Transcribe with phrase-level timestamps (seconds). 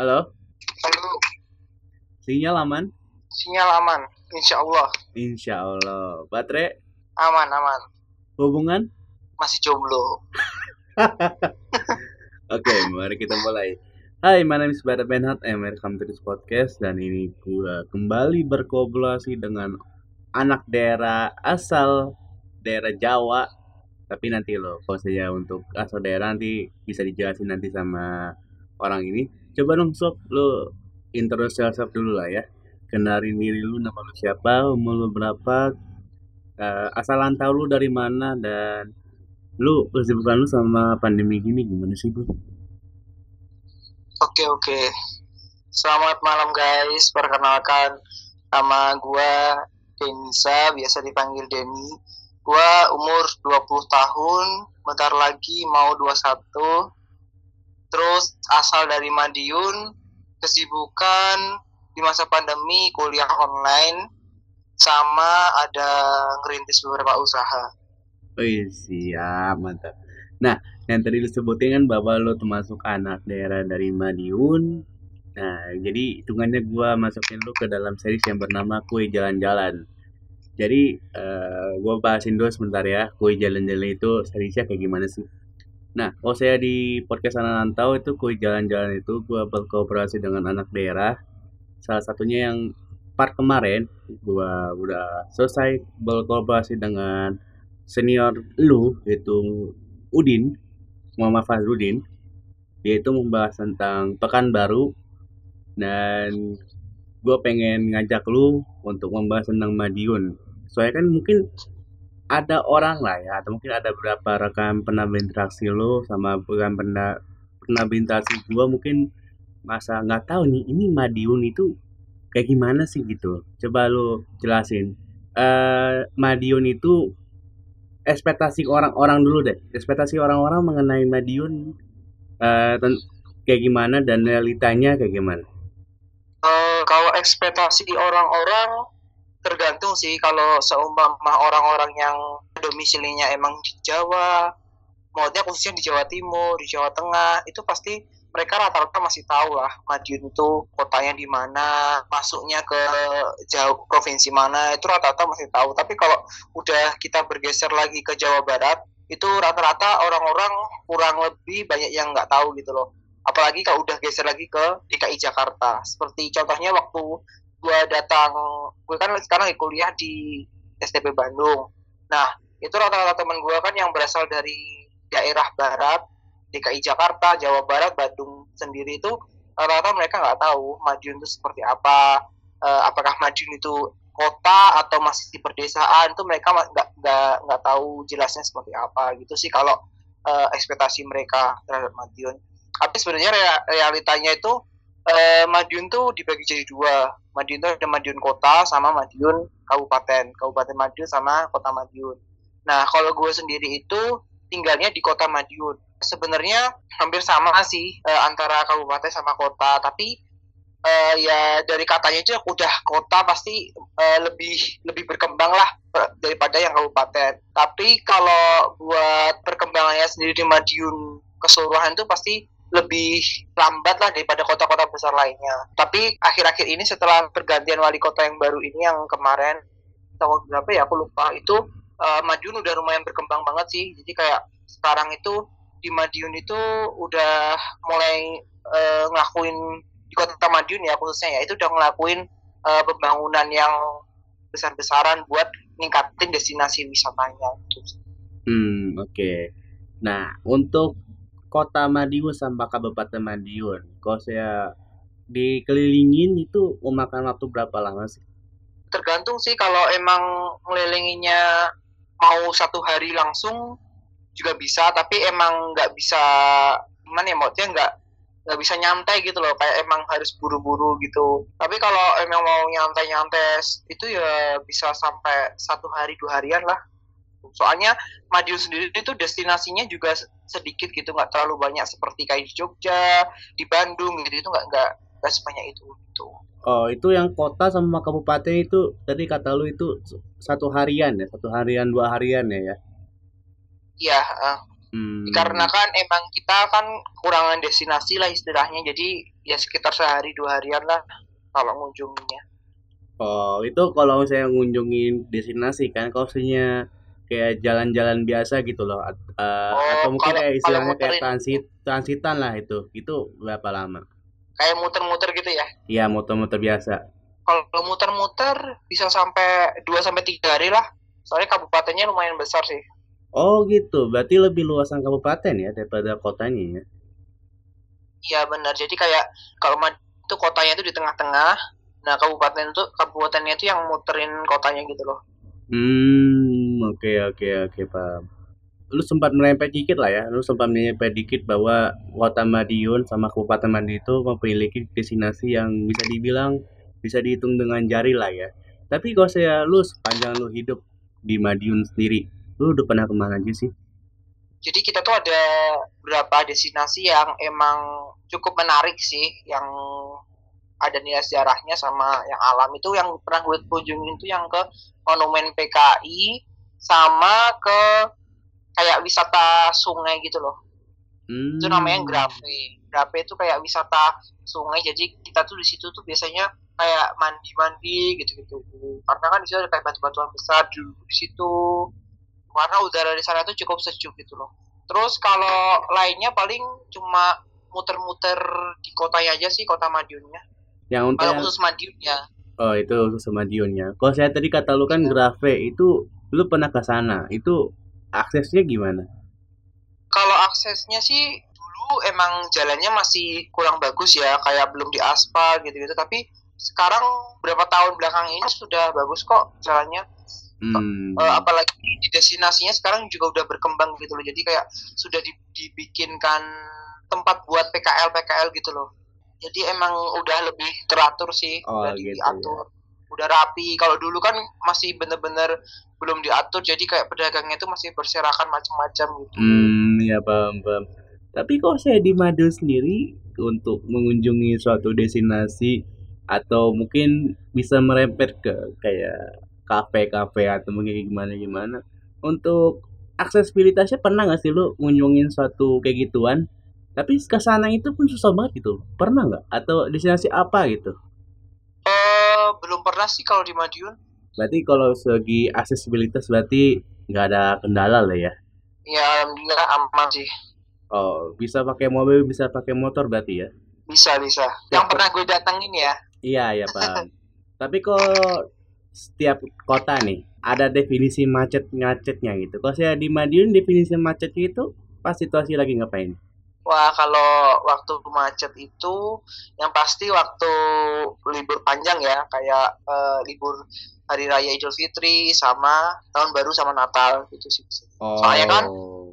[0.00, 0.32] Halo,
[0.80, 1.08] Halo,
[2.24, 2.88] sinyal aman?
[3.28, 4.00] sinyal aman,
[4.32, 4.88] insya Allah.
[5.12, 6.24] Insya Allah.
[6.32, 6.72] Baterai,
[7.20, 7.80] Aman, aman.
[8.40, 8.88] hubungan?
[9.36, 10.24] Masih jomblo.
[12.56, 13.76] Oke, mari kita mulai.
[14.24, 16.80] Hai, my name is Bada Benhat, and welcome to this podcast.
[16.80, 19.76] Dan ini gua kembali berkolaborasi dengan
[20.32, 22.16] anak daerah asal
[22.64, 23.52] daerah Jawa.
[24.08, 28.32] Tapi nanti loh, kalau saya untuk asal daerah nanti bisa dijelasin nanti sama
[28.80, 29.39] orang ini.
[29.50, 30.70] Coba dong sob, lo
[31.10, 32.46] introduce yourself dulu lah ya.
[32.86, 35.74] Kenalin diri lu, nama lu siapa, umur lu berapa,
[36.58, 37.18] eh, asal
[37.50, 38.94] lu dari mana, dan
[39.58, 42.24] lu kesibukan lu sama pandemi gini gimana sih bro?
[44.20, 44.80] Oke, oke.
[45.72, 47.10] Selamat malam guys.
[47.10, 47.98] Perkenalkan
[48.54, 49.58] nama gua
[49.98, 51.90] Denisa, biasa dipanggil Denny.
[52.40, 54.46] Gua umur 20 tahun,
[54.86, 56.99] bentar lagi mau 21.
[57.90, 59.90] Terus asal dari Madiun,
[60.38, 61.38] kesibukan
[61.94, 64.08] di masa pandemi kuliah online
[64.78, 65.90] sama ada
[66.40, 67.76] ngerintis beberapa usaha.
[68.38, 69.98] Wih, siap, mantap.
[70.40, 70.56] Nah,
[70.88, 74.80] yang tadi lu sebutin kan bahwa lu termasuk anak daerah dari Madiun.
[75.36, 79.84] Nah, jadi hitungannya gua masukin lu ke dalam series yang bernama Kue Jalan-Jalan.
[80.56, 85.28] Jadi, eh, gua bahasin dulu sebentar ya, Kue Jalan-Jalan itu seriesnya kayak gimana sih?
[85.90, 90.70] Nah, kalau saya di podcast Anak Rantau itu Kue Jalan-Jalan itu gua berkooperasi dengan anak
[90.70, 91.18] daerah.
[91.82, 92.70] Salah satunya yang
[93.18, 93.90] part kemarin
[94.22, 97.34] gua udah selesai berkolaborasi dengan
[97.90, 99.34] senior lu yaitu
[100.14, 100.54] Udin
[101.18, 102.06] Muhammad Fazrudin
[102.86, 104.94] yaitu membahas tentang Pekanbaru
[105.74, 106.56] dan
[107.20, 110.38] gue pengen ngajak lu untuk membahas tentang Madiun
[110.70, 111.50] soalnya kan mungkin
[112.30, 117.18] ada orang lah ya atau mungkin ada beberapa rekan pernah berinteraksi lu sama rekan pernah
[117.58, 119.10] pernah berinteraksi gue mungkin
[119.66, 121.74] masa nggak tahu nih ini Madiun itu
[122.30, 123.42] kayak gimana sih gitu.
[123.60, 124.94] Coba lu jelasin.
[125.34, 127.12] Eh Madiun itu
[128.06, 129.58] ekspektasi orang-orang dulu deh.
[129.74, 131.74] Ekspektasi orang-orang mengenai Madiun
[132.40, 133.02] ten-
[133.44, 135.44] kayak gimana dan realitanya kayak gimana?
[136.40, 138.88] Eh, kalau ekspektasi orang-orang
[139.40, 142.16] tergantung sih kalau seumpama orang-orang yang
[142.60, 144.52] domisilinya emang di Jawa,
[145.16, 149.74] maksudnya khususnya di Jawa Timur, di Jawa Tengah, itu pasti mereka rata-rata masih tahu lah
[149.90, 150.48] Madiun itu
[150.78, 152.82] kotanya di mana, masuknya ke
[153.50, 155.74] jauh provinsi mana, itu rata-rata masih tahu.
[155.74, 156.20] Tapi kalau
[156.54, 160.52] udah kita bergeser lagi ke Jawa Barat, itu rata-rata orang-orang
[160.86, 162.94] kurang lebih banyak yang nggak tahu gitu loh
[163.26, 167.02] apalagi kalau udah geser lagi ke DKI Jakarta seperti contohnya waktu
[167.60, 168.32] gue datang
[168.84, 170.44] gue kan sekarang kuliah di
[170.80, 171.70] STP Bandung.
[172.08, 172.28] Nah
[172.60, 176.00] itu rata-rata teman gue kan yang berasal dari daerah barat
[176.50, 179.12] DKI Jakarta Jawa Barat Bandung sendiri itu
[179.54, 182.24] rata-rata mereka nggak tahu Madiun itu seperti apa
[182.60, 183.72] Eh, apakah Madiun itu
[184.12, 186.68] kota atau masih di perdesaan itu mereka nggak
[187.00, 189.72] nggak nggak tahu jelasnya seperti apa gitu sih kalau
[190.28, 192.36] eh, ekspektasi mereka terhadap Madiun.
[192.76, 194.60] Tapi sebenarnya rea- realitanya itu
[195.10, 197.10] eh, Madiun tuh dibagi jadi dua.
[197.34, 200.34] Madiun tuh ada Madiun kota sama Madiun kabupaten.
[200.34, 202.16] Kabupaten Madiun sama kota Madiun.
[202.66, 204.02] Nah, kalau gue sendiri itu
[204.50, 205.78] tinggalnya di kota Madiun.
[206.00, 210.18] Sebenarnya hampir sama sih eh, antara kabupaten sama kota, tapi
[210.80, 216.56] eh, ya dari katanya itu udah kota pasti eh, lebih lebih berkembang lah eh, daripada
[216.56, 217.40] yang kabupaten.
[217.52, 223.18] Tapi kalau buat perkembangannya sendiri di Madiun keseluruhan itu pasti lebih
[223.58, 225.70] lambat lah daripada kota-kota besar lainnya.
[225.74, 229.58] Tapi akhir-akhir ini setelah pergantian wali kota yang baru ini yang kemarin
[230.20, 231.56] tahun berapa ya aku lupa itu
[231.98, 233.84] eh, Madiun udah lumayan berkembang banget sih.
[233.98, 235.50] Jadi kayak sekarang itu
[235.82, 236.60] di Madiun itu
[236.94, 237.58] udah
[237.90, 238.38] mulai
[238.70, 239.56] eh, ngelakuin
[240.10, 242.20] di kota Madiun ya khususnya ya itu udah ngelakuin
[242.66, 243.72] eh, pembangunan yang
[244.50, 245.46] besar-besaran buat
[245.78, 247.50] ningkatin destinasi wisatanya
[248.44, 249.32] hmm oke
[250.02, 250.98] nah untuk
[251.50, 253.82] kota Madiun sama Kabupaten Madiun.
[253.98, 254.72] Kalau saya
[255.26, 258.22] dikelilingin itu memakan waktu berapa lama sih?
[258.90, 260.22] Tergantung sih kalau emang
[260.66, 261.70] ngelilinginya
[262.22, 263.78] mau satu hari langsung
[264.34, 266.22] juga bisa tapi emang nggak bisa
[267.02, 267.92] gimana ya maksudnya nggak
[268.40, 271.46] nggak bisa nyantai gitu loh kayak emang harus buru-buru gitu.
[271.58, 276.78] Tapi kalau emang mau nyantai-nyantai itu ya bisa sampai satu hari dua harian lah
[277.56, 277.96] soalnya
[278.30, 280.14] Madiun sendiri itu destinasinya juga
[280.46, 283.26] sedikit gitu nggak terlalu banyak seperti kayak di Jogja
[283.56, 284.90] di Bandung gitu itu nggak nggak
[285.20, 286.28] nggak sebanyak itu gitu
[286.60, 289.96] Oh, itu yang kota sama kabupaten itu tadi kata lu itu
[290.36, 292.76] satu harian ya, satu harian dua harian ya ya.
[293.96, 294.58] Iya, eh,
[294.90, 295.22] Hmm.
[295.22, 296.82] Dikarenakan emang kita kan
[297.14, 300.98] kekurangan destinasi lah istilahnya, jadi ya sekitar sehari dua harian lah
[301.54, 302.40] kalau ngunjunginya.
[303.22, 306.90] Oh, itu kalau saya ngunjungin destinasi kan, kalau misalnya
[307.30, 312.36] kayak jalan-jalan biasa gitu loh, eh, Oh, atau mungkin kalau- kayak istilahnya kayak transit, transitan
[312.42, 314.02] lah itu, itu berapa lama?
[314.58, 315.66] Kayak muter-muter gitu ya.
[315.86, 317.06] Iya, motor-motor biasa.
[317.46, 320.82] Kalau muter-muter bisa sampai 2 sampai 3 hari lah.
[321.22, 322.82] Soalnya kabupatennya lumayan besar sih.
[323.30, 326.82] Oh gitu, berarti lebih luasan kabupaten ya daripada kotanya ya?
[328.20, 328.74] Iya benar.
[328.74, 329.30] Jadi kayak
[329.62, 331.54] kalau itu kotanya itu di tengah-tengah.
[332.00, 335.22] Nah, kabupaten itu kabupatennya itu yang muterin kotanya gitu loh.
[335.70, 338.26] Hmm, oke oke oke paham.
[338.90, 343.70] Lu sempat merempet dikit lah ya, lu sempat merempet dikit bahwa Kota Madiun sama Kabupaten
[343.70, 346.58] Madiun itu memiliki destinasi yang bisa dibilang
[346.98, 348.50] bisa dihitung dengan jari lah ya.
[348.90, 350.82] Tapi kalau saya lu sepanjang lu hidup
[351.22, 352.26] di Madiun sendiri,
[352.58, 353.70] lu udah pernah ke mana aja sih?
[354.60, 355.40] Jadi kita tuh ada
[356.02, 359.64] beberapa destinasi yang emang cukup menarik sih, yang
[360.80, 364.60] ada nilai sejarahnya sama yang alam itu yang pernah gue kunjungin itu yang ke
[365.04, 366.44] Monumen PKI
[366.80, 367.80] sama ke
[368.72, 370.64] kayak wisata sungai gitu loh.
[371.28, 371.60] Hmm.
[371.60, 372.40] Itu namanya Grave.
[372.90, 374.80] Grave itu kayak wisata sungai.
[374.82, 378.64] Jadi kita tuh di situ tuh biasanya kayak mandi-mandi gitu-gitu.
[379.04, 381.52] Karena kan di situ ada kayak batu-batuan besar di, di situ.
[382.50, 384.50] Karena udara di sana tuh cukup sejuk gitu loh.
[384.90, 388.42] Terus kalau lainnya paling cuma muter-muter
[388.82, 390.49] di kotanya aja sih, kota Madiunnya.
[390.90, 392.16] Yang untuk Kalau khusus Madiunnya.
[392.60, 393.86] oh itu khusus Madiunnya.
[393.96, 397.70] Kalau saya tadi kata lu kan Grave itu lu pernah ke sana, itu
[398.10, 399.06] aksesnya gimana?
[400.10, 405.94] Kalau aksesnya sih dulu emang jalannya masih kurang bagus ya, kayak belum diaspal gitu-gitu.
[405.94, 406.26] Tapi
[406.58, 407.02] sekarang
[407.40, 410.02] berapa tahun belakang ini sudah bagus kok jalannya.
[410.60, 411.16] Hmm.
[411.16, 414.24] Eh, apalagi di destinasinya sekarang juga udah berkembang gitu loh.
[414.26, 416.42] Jadi kayak sudah di- dibikinkan
[417.08, 418.92] tempat buat PKL PKL gitu loh.
[419.40, 422.68] Jadi emang udah lebih teratur sih, Oh, udah gitu diatur.
[423.10, 423.74] Udah rapi.
[423.80, 424.36] Kalau dulu kan
[424.68, 425.58] masih bener-bener
[425.98, 429.36] belum diatur, jadi kayak pedagangnya itu masih berserakan macam-macam gitu.
[429.36, 430.84] Hmm, ya paham, paham.
[431.30, 432.98] Tapi kok saya di Madiun sendiri
[433.40, 435.84] untuk mengunjungi suatu destinasi
[436.30, 441.78] atau mungkin bisa merempet ke kayak kafe-kafe atau mungkin gimana gimana
[442.22, 442.86] untuk
[443.18, 446.46] aksesibilitasnya pernah nggak sih lu ngunjungin suatu kayak gituan
[447.00, 450.92] tapi ke sana itu pun susah banget gitu pernah nggak atau destinasi apa gitu
[451.80, 453.96] Eh, belum pernah sih kalau di Madiun.
[454.30, 456.76] berarti kalau segi aksesibilitas berarti
[457.06, 458.32] nggak ada kendala lah ya
[458.82, 460.28] Ya alhamdulillah aman sih.
[460.88, 463.48] oh bisa pakai mobil bisa pakai motor berarti ya
[463.82, 464.46] Bisa bisa.
[464.68, 465.92] Yang pernah gue datengin ya.
[466.20, 467.10] Iya, ya paham.
[467.58, 467.98] Tapi kok
[468.90, 472.62] setiap kota nih ada definisi macet-macetnya gitu.
[472.62, 474.70] Kalau saya di Madiun definisi macetnya itu
[475.00, 476.14] pas situasi lagi ngapain?
[476.70, 478.96] Wah kalau waktu macet itu
[479.58, 480.52] yang pasti waktu
[481.34, 483.66] libur panjang ya kayak eh, libur
[484.06, 487.66] hari raya Idul Fitri sama tahun baru sama Natal gitu sih.
[487.98, 488.18] Oh.
[488.22, 488.64] Soalnya kan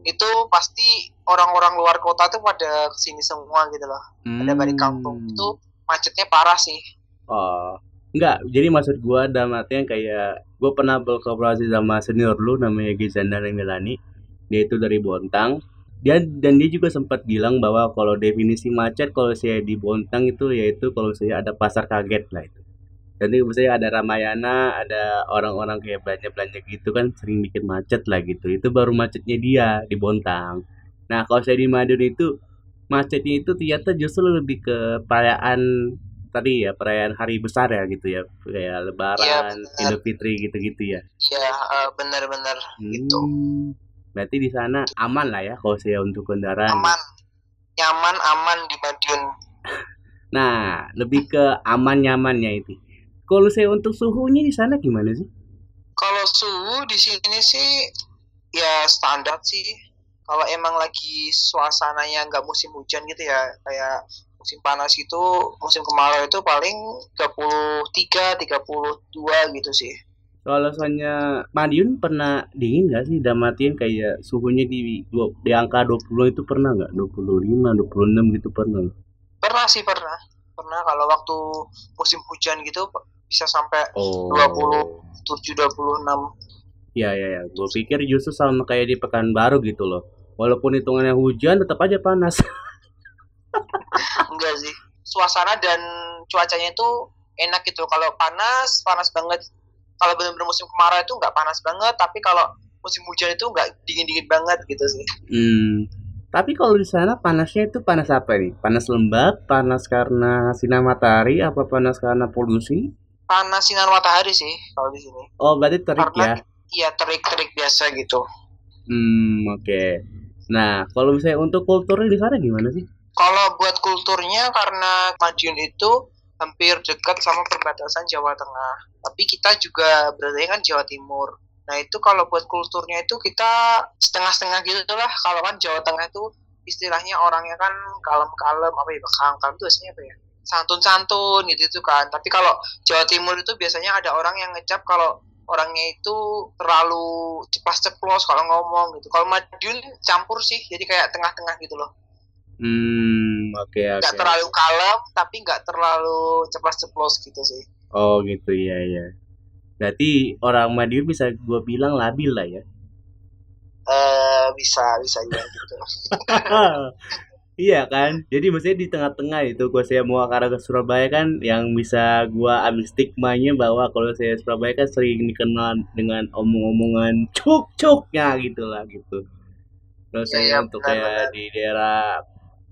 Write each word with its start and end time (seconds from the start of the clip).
Itu 0.07 0.47
pasti 0.47 1.11
orang-orang 1.27 1.75
luar 1.75 1.99
kota 1.99 2.31
tuh 2.31 2.39
pada 2.39 2.87
ke 2.87 2.95
sini 2.95 3.19
semua 3.19 3.67
gitu 3.73 3.83
loh. 3.83 3.99
Pada 4.23 4.53
balik 4.55 4.79
kampung 4.79 5.19
Hmm. 5.19 5.29
itu 5.35 5.47
macetnya 5.83 6.23
parah 6.31 6.55
sih. 6.55 6.79
Oh. 7.27 7.75
Enggak, 8.15 8.39
jadi 8.47 8.71
maksud 8.71 9.03
gua 9.03 9.27
dalam 9.27 9.51
artian 9.51 9.83
kayak 9.83 10.47
gua 10.63 10.71
pernah 10.71 10.95
berkooperasi 11.03 11.67
sama 11.67 11.99
senior 11.99 12.39
lu 12.39 12.55
namanya 12.55 12.95
Gizandar 12.95 13.43
Milani. 13.51 13.99
Dia 14.47 14.63
itu 14.63 14.79
dari 14.79 15.01
Bontang. 15.03 15.59
Dia 16.01 16.21
dan 16.21 16.61
dia 16.61 16.69
juga 16.69 16.93
sempat 16.93 17.25
bilang 17.25 17.57
bahwa 17.57 17.89
kalau 17.91 18.13
definisi 18.15 18.69
macet 18.69 19.11
kalau 19.11 19.33
saya 19.33 19.59
di 19.59 19.73
Bontang 19.73 20.29
itu 20.29 20.53
yaitu 20.53 20.93
kalau 20.93 21.11
saya 21.11 21.41
ada 21.41 21.51
pasar 21.57 21.89
kaget 21.89 22.29
lah 22.29 22.45
itu. 22.45 22.61
Jadi 23.17 23.41
misalnya 23.41 23.71
ada 23.81 23.87
Ramayana, 23.97 24.57
ada 24.77 25.25
orang-orang 25.33 25.81
kayak 25.81 26.05
belanja-belanja 26.05 26.59
gitu 26.69 26.93
kan 26.93 27.09
sering 27.17 27.41
bikin 27.41 27.65
macet 27.65 28.05
lah 28.05 28.21
gitu. 28.21 28.45
Itu 28.53 28.69
baru 28.69 28.93
macetnya 28.93 29.37
dia 29.41 29.67
di 29.89 29.97
Bontang. 29.97 30.69
Nah, 31.09 31.25
kalau 31.25 31.41
saya 31.41 31.57
di 31.57 31.65
Madiun 31.65 32.13
itu 32.13 32.37
macetnya 32.87 33.41
itu 33.41 33.51
ternyata 33.57 33.97
justru 33.97 34.29
lebih 34.29 34.63
ke 34.63 34.77
perayaan 35.09 35.91
tadi 36.31 36.67
ya 36.67 36.71
perayaan 36.75 37.17
hari 37.17 37.41
besar 37.41 37.71
ya 37.71 37.83
gitu 37.89 38.07
ya 38.07 38.21
kayak 38.45 38.91
lebaran 38.91 39.57
benar. 39.63 39.81
idul 39.81 39.99
fitri 40.03 40.37
gitu-gitu 40.37 40.83
ya 40.95 41.01
Iya 41.01 41.51
eh, 41.51 41.87
bener-bener 41.95 42.57
gitu. 42.93 43.19
Berarti 44.17 44.41
di 44.41 44.49
sana 44.49 44.81
aman 44.97 45.29
lah 45.29 45.45
ya 45.45 45.53
kalau 45.61 45.77
saya 45.77 46.01
untuk 46.01 46.25
kendaraan 46.33 46.73
Aman, 46.73 46.99
nyaman, 47.77 48.17
aman 48.17 48.59
di 48.65 48.75
Madiun. 48.81 49.21
nah 50.35 50.89
lebih 50.97 51.29
ke 51.29 51.61
aman 51.61 52.01
nyamannya 52.01 52.65
itu 52.65 52.73
kalau 53.29 53.51
saya 53.53 53.69
untuk 53.69 53.93
suhunya 53.93 54.41
di 54.41 54.49
sana 54.49 54.81
gimana 54.81 55.13
sih 55.13 55.29
Kalau 55.93 56.25
suhu 56.29 56.85
di 56.89 56.97
sini 56.97 57.41
sih 57.41 57.69
ya 58.53 58.85
standar 58.87 59.41
sih. 59.43 59.65
Kalau 60.27 60.43
emang 60.51 60.75
lagi 60.75 61.31
suasananya 61.31 62.27
nggak 62.27 62.43
musim 62.43 62.69
hujan 62.75 63.01
gitu 63.07 63.23
ya, 63.23 63.39
kayak 63.63 64.03
musim 64.35 64.59
panas 64.59 64.91
itu, 64.99 65.23
musim 65.63 65.81
kemarau 65.87 66.27
itu 66.27 66.39
paling 66.43 66.77
33, 67.15 68.37
32 68.37 69.55
gitu 69.57 69.71
sih. 69.71 69.93
Kalau 70.47 70.71
soalnya 70.71 71.43
Madiun 71.51 71.99
pernah 71.99 72.47
dingin 72.55 72.87
nggak 72.87 73.03
sih 73.03 73.19
dalam 73.19 73.43
artian 73.43 73.75
kayak 73.75 74.23
suhunya 74.23 74.63
di 74.63 75.03
dua- 75.11 75.35
di 75.43 75.51
angka 75.51 75.83
20 75.83 76.31
itu 76.31 76.47
pernah 76.47 76.71
nggak 76.71 76.95
25 76.95 77.75
26 77.75 78.31
gitu 78.39 78.47
pernah? 78.55 78.87
Pernah 79.43 79.65
sih 79.67 79.83
pernah. 79.83 80.15
Pernah 80.55 80.79
kalau 80.87 81.05
waktu 81.11 81.37
musim 81.99 82.23
hujan 82.31 82.63
gitu 82.63 82.87
bisa 83.27 83.43
sampai 83.43 83.91
oh 83.99 84.31
27, 85.27 85.51
26. 85.51 86.95
Ya 86.95 87.13
ya 87.13 87.27
ya, 87.29 87.41
gue 87.45 87.67
pikir 87.77 88.07
justru 88.09 88.33
sama 88.33 88.63
kayak 88.65 88.89
di 88.89 88.95
Pekanbaru 88.97 89.61
gitu 89.61 89.85
loh. 89.85 90.01
Walaupun 90.39 90.79
hitungannya 90.79 91.13
hujan, 91.13 91.61
tetap 91.61 91.77
aja 91.77 92.01
panas. 92.01 92.41
Enggak 94.31 94.53
sih. 94.57 94.73
Suasana 95.05 95.59
dan 95.61 95.77
cuacanya 96.25 96.73
itu 96.73 96.89
enak 97.37 97.61
gitu. 97.69 97.85
Kalau 97.85 98.09
panas, 98.17 98.81
panas 98.81 99.13
banget. 99.13 99.45
Kalau 99.97 100.13
benar-benar 100.15 100.45
musim 100.45 100.65
kemarau 100.69 100.99
itu 101.01 101.13
nggak 101.17 101.33
panas 101.33 101.57
banget. 101.65 101.93
Tapi 101.97 102.17
kalau 102.21 102.45
musim 102.81 103.01
hujan 103.09 103.33
itu 103.33 103.45
nggak 103.49 103.67
dingin 103.83 104.05
dingin 104.07 104.27
banget 104.29 104.59
gitu 104.69 104.85
sih. 104.85 105.05
Hmm. 105.27 105.75
Tapi 106.27 106.53
kalau 106.59 106.75
di 106.75 106.83
sana 106.83 107.17
panasnya 107.17 107.71
itu 107.71 107.79
panas 107.81 108.11
apa 108.11 108.35
nih? 108.35 108.51
Panas 108.59 108.91
lembab 108.91 109.47
panas 109.47 109.87
karena 109.87 110.51
sinar 110.53 110.83
matahari 110.83 111.39
apa 111.39 111.63
panas 111.65 111.97
karena 111.97 112.27
polusi? 112.27 112.91
Panas 113.27 113.67
sinar 113.67 113.87
matahari 113.87 114.35
sih 114.35 114.53
kalau 114.75 114.91
di 114.91 114.99
sini. 114.99 115.23
Oh 115.39 115.55
berarti 115.55 115.83
terik 115.83 116.11
karena 116.13 116.35
ya? 116.35 116.43
iya 116.75 116.89
terik 116.93 117.23
terik 117.23 117.49
biasa 117.55 117.95
gitu. 117.95 118.21
Hmm 118.87 119.47
oke. 119.55 119.83
Nah 120.51 120.83
kalau 120.91 121.15
misalnya 121.15 121.39
untuk 121.39 121.63
kulturnya 121.63 122.11
di 122.11 122.19
sana 122.19 122.35
gimana 122.39 122.69
sih? 122.75 122.83
Kalau 123.17 123.57
buat 123.57 123.79
kulturnya 123.81 124.51
karena 124.53 125.15
Madiun 125.17 125.57
itu 125.57 125.91
hampir 126.37 126.77
dekat 126.85 127.17
sama 127.21 127.41
perbatasan 127.45 128.05
Jawa 128.09 128.37
Tengah 128.37 128.75
tapi 129.03 129.23
kita 129.25 129.57
juga 129.57 130.13
berada 130.13 130.57
kan 130.57 130.61
Jawa 130.61 130.85
Timur 130.85 131.37
Nah 131.67 131.75
itu 131.83 131.97
kalau 131.99 132.23
buat 132.31 132.47
kulturnya 132.47 133.03
itu 133.03 133.19
kita 133.19 133.83
setengah-setengah 133.99 134.63
gitu 134.63 134.95
lah. 134.95 135.11
Kalau 135.19 135.43
kan 135.43 135.59
Jawa 135.59 135.83
Tengah 135.83 136.07
itu 136.07 136.23
istilahnya 136.63 137.19
orangnya 137.19 137.55
kan 137.59 137.71
kalem-kalem 138.03 138.71
apa 138.71 138.89
ya 138.91 138.99
kalem-kalem 139.03 139.55
itu 139.55 139.63
biasanya 139.67 139.91
apa 139.95 140.01
ya 140.03 140.15
santun-santun 140.47 141.43
gitu 141.51 141.67
itu 141.67 141.79
kan. 141.83 142.07
Tapi 142.07 142.27
kalau 142.31 142.55
Jawa 142.87 143.03
Timur 143.03 143.35
itu 143.35 143.51
biasanya 143.59 143.99
ada 143.99 144.15
orang 144.15 144.39
yang 144.39 144.55
ngecap 144.55 144.87
kalau 144.87 145.19
orangnya 145.47 145.91
itu 145.91 146.15
terlalu 146.55 147.43
ceplas-ceplos 147.51 148.23
kalau 148.23 148.47
ngomong 148.47 148.95
gitu. 148.99 149.11
Kalau 149.11 149.27
Madiun 149.27 149.79
campur 150.03 150.39
sih, 150.39 150.59
jadi 150.71 150.83
kayak 150.87 151.07
tengah-tengah 151.11 151.55
gitu 151.59 151.75
loh. 151.75 151.91
Hmm, 152.57 153.36
oke 153.63 153.73
okay, 153.73 153.87
oke. 153.97 154.05
Okay. 154.05 154.17
Terlalu 154.17 154.47
kalem, 154.53 154.99
tapi 155.17 155.35
nggak 155.41 155.61
terlalu 155.65 156.45
ceplas-ceplos 156.53 157.13
gitu 157.25 157.41
sih. 157.41 157.63
Oh 157.91 158.21
gitu 158.21 158.51
ya 158.51 158.77
ya. 158.83 159.05
Berarti 159.77 160.35
orang 160.41 160.73
Madiun 160.73 161.05
bisa 161.05 161.29
gue 161.31 161.59
bilang 161.63 161.95
labil 161.95 162.33
lah 162.33 162.47
ya. 162.49 162.63
Eh 163.87 163.93
uh, 163.93 164.47
bisa 164.57 164.83
bisa 164.99 165.19
ya 165.31 165.41
gitu. 165.41 165.75
iya 167.69 167.89
kan, 167.89 168.21
jadi 168.29 168.53
maksudnya 168.53 168.77
di 168.77 168.87
tengah-tengah 168.91 169.41
itu 169.49 169.63
gue 169.73 169.83
saya 169.87 170.05
mau 170.05 170.21
arah 170.21 170.45
ke 170.45 170.59
Surabaya 170.61 171.09
kan 171.09 171.41
yang 171.41 171.73
bisa 171.73 172.27
gue 172.29 172.53
ambil 172.53 172.85
stigmanya 172.85 173.57
bahwa 173.57 173.89
kalau 173.89 174.13
saya 174.13 174.37
Surabaya 174.37 174.77
kan 174.77 174.89
sering 174.91 175.25
dikenal 175.25 175.81
dengan 175.97 176.29
omong-omongan 176.37 177.31
cuk-cuknya 177.33 178.37
gitu 178.43 178.61
lah 178.67 178.85
gitu. 178.85 179.25
Terus 180.11 180.29
ya, 180.29 180.35
saya 180.37 180.47
ya, 180.49 180.57
untuk 180.63 180.81
benar, 180.83 180.89
kayak 180.93 181.09
benar. 181.09 181.29
di 181.33 181.43
daerah 181.53 182.01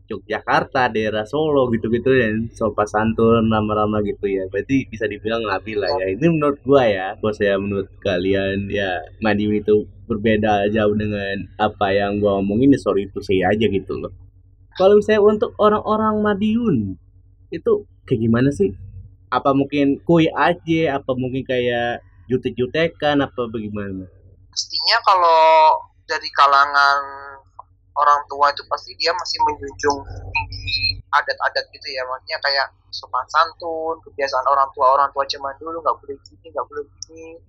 Yogyakarta, 0.05 0.93
daerah 0.93 1.25
Solo 1.25 1.65
gitu-gitu 1.73 2.13
dan 2.13 2.47
sopan 2.53 2.85
santun 2.85 3.49
lama-lama 3.49 4.05
gitu 4.05 4.29
ya. 4.29 4.45
Berarti 4.53 4.85
bisa 4.85 5.09
dibilang 5.09 5.41
labil 5.41 5.81
lah 5.81 5.89
ya. 5.97 6.13
Ini 6.13 6.27
menurut 6.29 6.61
gua 6.61 6.83
ya, 6.85 7.07
gua 7.17 7.33
saya 7.33 7.57
menurut 7.57 7.89
kalian 8.05 8.69
ya 8.69 9.01
Madiun 9.25 9.61
itu 9.65 9.89
berbeda 10.05 10.69
jauh 10.69 10.93
dengan 10.93 11.49
apa 11.57 11.89
yang 11.89 12.21
gua 12.21 12.37
omongin 12.37 12.77
ya 12.77 12.79
sorry 12.81 13.09
itu 13.09 13.17
saya 13.25 13.49
aja 13.49 13.65
gitu 13.65 13.97
loh. 13.97 14.13
Kalau 14.77 15.01
misalnya 15.01 15.23
untuk 15.25 15.51
orang-orang 15.57 16.21
Madiun 16.21 16.77
itu 17.49 17.73
kayak 18.05 18.21
gimana 18.21 18.49
sih? 18.53 18.69
Apa 19.33 19.57
mungkin 19.57 19.99
kue 20.05 20.29
aja, 20.29 21.01
apa 21.01 21.11
mungkin 21.17 21.41
kayak 21.43 22.05
jutek-jutekan 22.29 23.25
apa 23.25 23.41
bagaimana? 23.49 24.05
Pastinya 24.53 24.97
kalau 25.01 25.81
dari 26.05 26.29
kalangan 26.31 27.01
orang 27.95 28.21
tua 28.27 28.51
itu 28.51 28.63
pasti 28.67 28.91
dia 28.99 29.11
masih 29.15 29.39
menjunjung 29.43 29.99
tinggi 30.31 30.99
adat-adat 31.11 31.65
gitu 31.71 31.87
ya. 31.91 32.03
Maksudnya 32.07 32.37
kayak 32.43 32.67
sopan 32.91 33.25
santun 33.27 33.99
kebiasaan 34.03 34.45
orang 34.47 34.69
tua 34.75 34.95
orang 34.95 35.09
tua 35.11 35.23
zaman 35.27 35.55
dulu 35.59 35.79
nggak 35.83 35.97
boleh 35.99 36.17
gini 36.27 36.47
nggak 36.51 36.65
boleh 36.67 36.83
gini. 37.07 37.39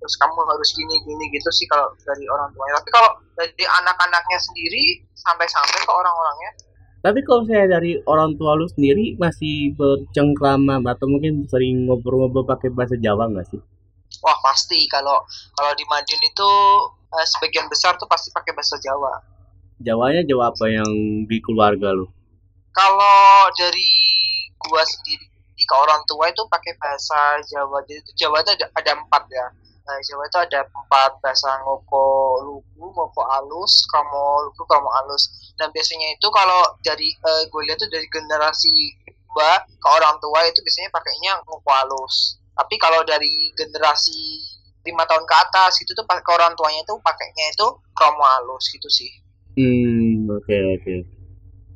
Terus 0.00 0.14
kamu 0.20 0.36
harus 0.44 0.70
gini 0.76 0.94
gini 1.04 1.24
gitu 1.32 1.48
sih 1.48 1.64
kalau 1.64 1.88
dari 2.04 2.28
orang 2.28 2.52
tuanya 2.52 2.76
tapi 2.76 2.90
kalau 2.92 3.10
dari 3.40 3.64
anak-anaknya 3.64 4.36
sendiri 4.36 5.00
sampai-sampai 5.16 5.80
ke 5.80 5.88
orang-orangnya 5.88 6.52
tapi 7.04 7.20
kalau 7.20 7.44
saya 7.44 7.68
dari 7.68 8.00
orang 8.08 8.32
tua 8.40 8.56
lu 8.56 8.64
sendiri 8.64 9.12
masih 9.20 9.76
bercengkrama 9.76 10.80
atau 10.88 11.04
mungkin 11.04 11.44
sering 11.52 11.84
ngobrol-ngobrol 11.84 12.48
pakai 12.48 12.72
bahasa 12.72 12.96
Jawa 12.96 13.28
nggak 13.28 13.44
sih? 13.52 13.60
Wah 14.24 14.40
pasti. 14.40 14.88
Kalau 14.88 15.20
kalau 15.52 15.72
di 15.76 15.84
Madiun 15.84 16.22
itu 16.24 16.50
eh, 17.12 17.26
sebagian 17.28 17.68
besar 17.68 18.00
tuh 18.00 18.08
pasti 18.08 18.32
pakai 18.32 18.56
bahasa 18.56 18.80
Jawa 18.80 19.33
Jawanya 19.82 20.22
Jawa 20.22 20.54
apa 20.54 20.70
yang 20.70 20.90
di 21.26 21.38
keluarga 21.42 21.90
lu? 21.90 22.06
Kalau 22.70 23.50
dari 23.58 23.90
gua 24.58 24.82
sendiri 24.86 25.26
ke 25.64 25.74
orang 25.74 26.02
tua 26.06 26.30
itu 26.30 26.42
pakai 26.46 26.74
bahasa 26.78 27.38
Jawa. 27.50 27.82
Jadi 27.86 28.02
itu 28.02 28.10
Jawa 28.26 28.42
itu 28.42 28.50
ada, 28.54 28.66
ada 28.74 28.92
empat 28.94 29.22
ya. 29.30 29.46
Nah, 29.84 29.98
Jawa 30.00 30.24
itu 30.24 30.38
ada 30.40 30.60
empat 30.64 31.12
bahasa 31.20 31.60
ngoko 31.60 32.40
lugu, 32.40 32.84
ngoko 32.88 33.22
alus, 33.36 33.84
kamu 33.92 34.24
lugu, 34.50 34.62
kamu 34.64 34.88
alus. 35.04 35.54
Dan 35.60 35.68
biasanya 35.70 36.08
itu 36.16 36.26
kalau 36.32 36.62
dari 36.80 37.12
uh, 37.26 37.42
gue 37.46 37.62
lihat 37.68 37.78
tuh 37.78 37.90
dari 37.90 38.06
generasi 38.08 38.72
gua 39.28 39.58
ke 39.66 39.88
orang 39.90 40.16
tua 40.22 40.46
itu 40.46 40.62
biasanya 40.62 40.90
pakainya 40.94 41.32
ngoko 41.44 41.70
alus. 41.70 42.38
Tapi 42.54 42.74
kalau 42.78 43.02
dari 43.02 43.50
generasi 43.58 44.40
lima 44.84 45.02
tahun 45.08 45.24
ke 45.24 45.34
atas 45.48 45.80
itu 45.80 45.90
tuh 45.96 46.04
ke 46.06 46.30
orang 46.30 46.52
tuanya 46.54 46.84
itu 46.84 46.94
pakainya 47.00 47.44
itu 47.50 47.66
kromo 47.96 48.22
alus 48.22 48.70
gitu 48.70 48.88
sih. 48.92 49.23
Hmm, 49.54 50.26
oke 50.34 50.56
oke. 50.74 50.94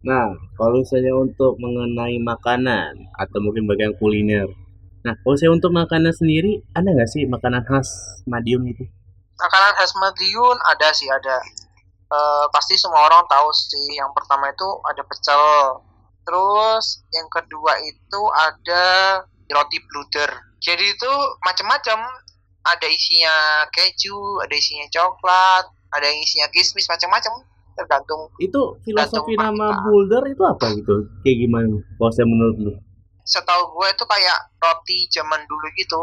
Nah, 0.03 0.35
kalau 0.59 0.83
saya 0.83 1.15
untuk 1.15 1.59
mengenai 1.63 2.19
makanan 2.19 3.07
atau 3.15 3.39
mungkin 3.39 3.71
bagian 3.71 3.95
kuliner. 4.03 4.51
Nah, 5.07 5.15
kalau 5.23 5.37
saya 5.39 5.55
untuk 5.55 5.71
makanan 5.71 6.11
sendiri, 6.11 6.59
ada 6.75 6.91
nggak 6.91 7.07
sih 7.07 7.23
makanan 7.31 7.63
khas 7.63 7.87
Madiun 8.27 8.67
itu? 8.67 8.83
Makanan 9.39 9.73
khas 9.79 9.95
Madiun 9.95 10.59
ada 10.59 10.89
sih 10.91 11.07
ada. 11.07 11.39
Uh, 12.09 12.51
pasti 12.51 12.75
semua 12.75 13.07
orang 13.07 13.23
tahu 13.31 13.47
sih. 13.55 13.95
Yang 13.95 14.11
pertama 14.11 14.51
itu 14.51 14.69
ada 14.83 15.03
pecel. 15.07 15.47
Terus 16.27 17.07
yang 17.15 17.31
kedua 17.31 17.79
itu 17.87 18.23
ada 18.35 18.85
roti 19.55 19.79
bluder. 19.87 20.31
Jadi 20.59 20.83
itu 20.83 21.13
macam-macam. 21.47 22.27
Ada 22.59 22.85
isinya 22.91 23.65
keju, 23.71 24.45
ada 24.45 24.53
isinya 24.53 24.85
coklat, 24.93 25.65
ada 25.95 26.05
yang 26.05 26.21
isinya 26.21 26.51
kismis 26.53 26.91
macam-macam 26.91 27.47
tergantung 27.79 28.27
itu 28.43 28.61
filosofi 28.83 29.39
nama 29.39 29.79
boulder 29.87 30.27
itu 30.27 30.43
apa 30.43 30.75
gitu? 30.75 31.07
Kayak 31.23 31.37
gimana? 31.47 31.79
Kalau 31.95 32.11
saya 32.11 32.27
menurut 32.27 32.57
lu. 32.59 32.73
Setahu 33.23 33.63
gue 33.79 33.89
itu 33.95 34.05
kayak 34.05 34.39
roti 34.59 34.99
zaman 35.15 35.41
dulu 35.47 35.67
gitu. 35.79 36.03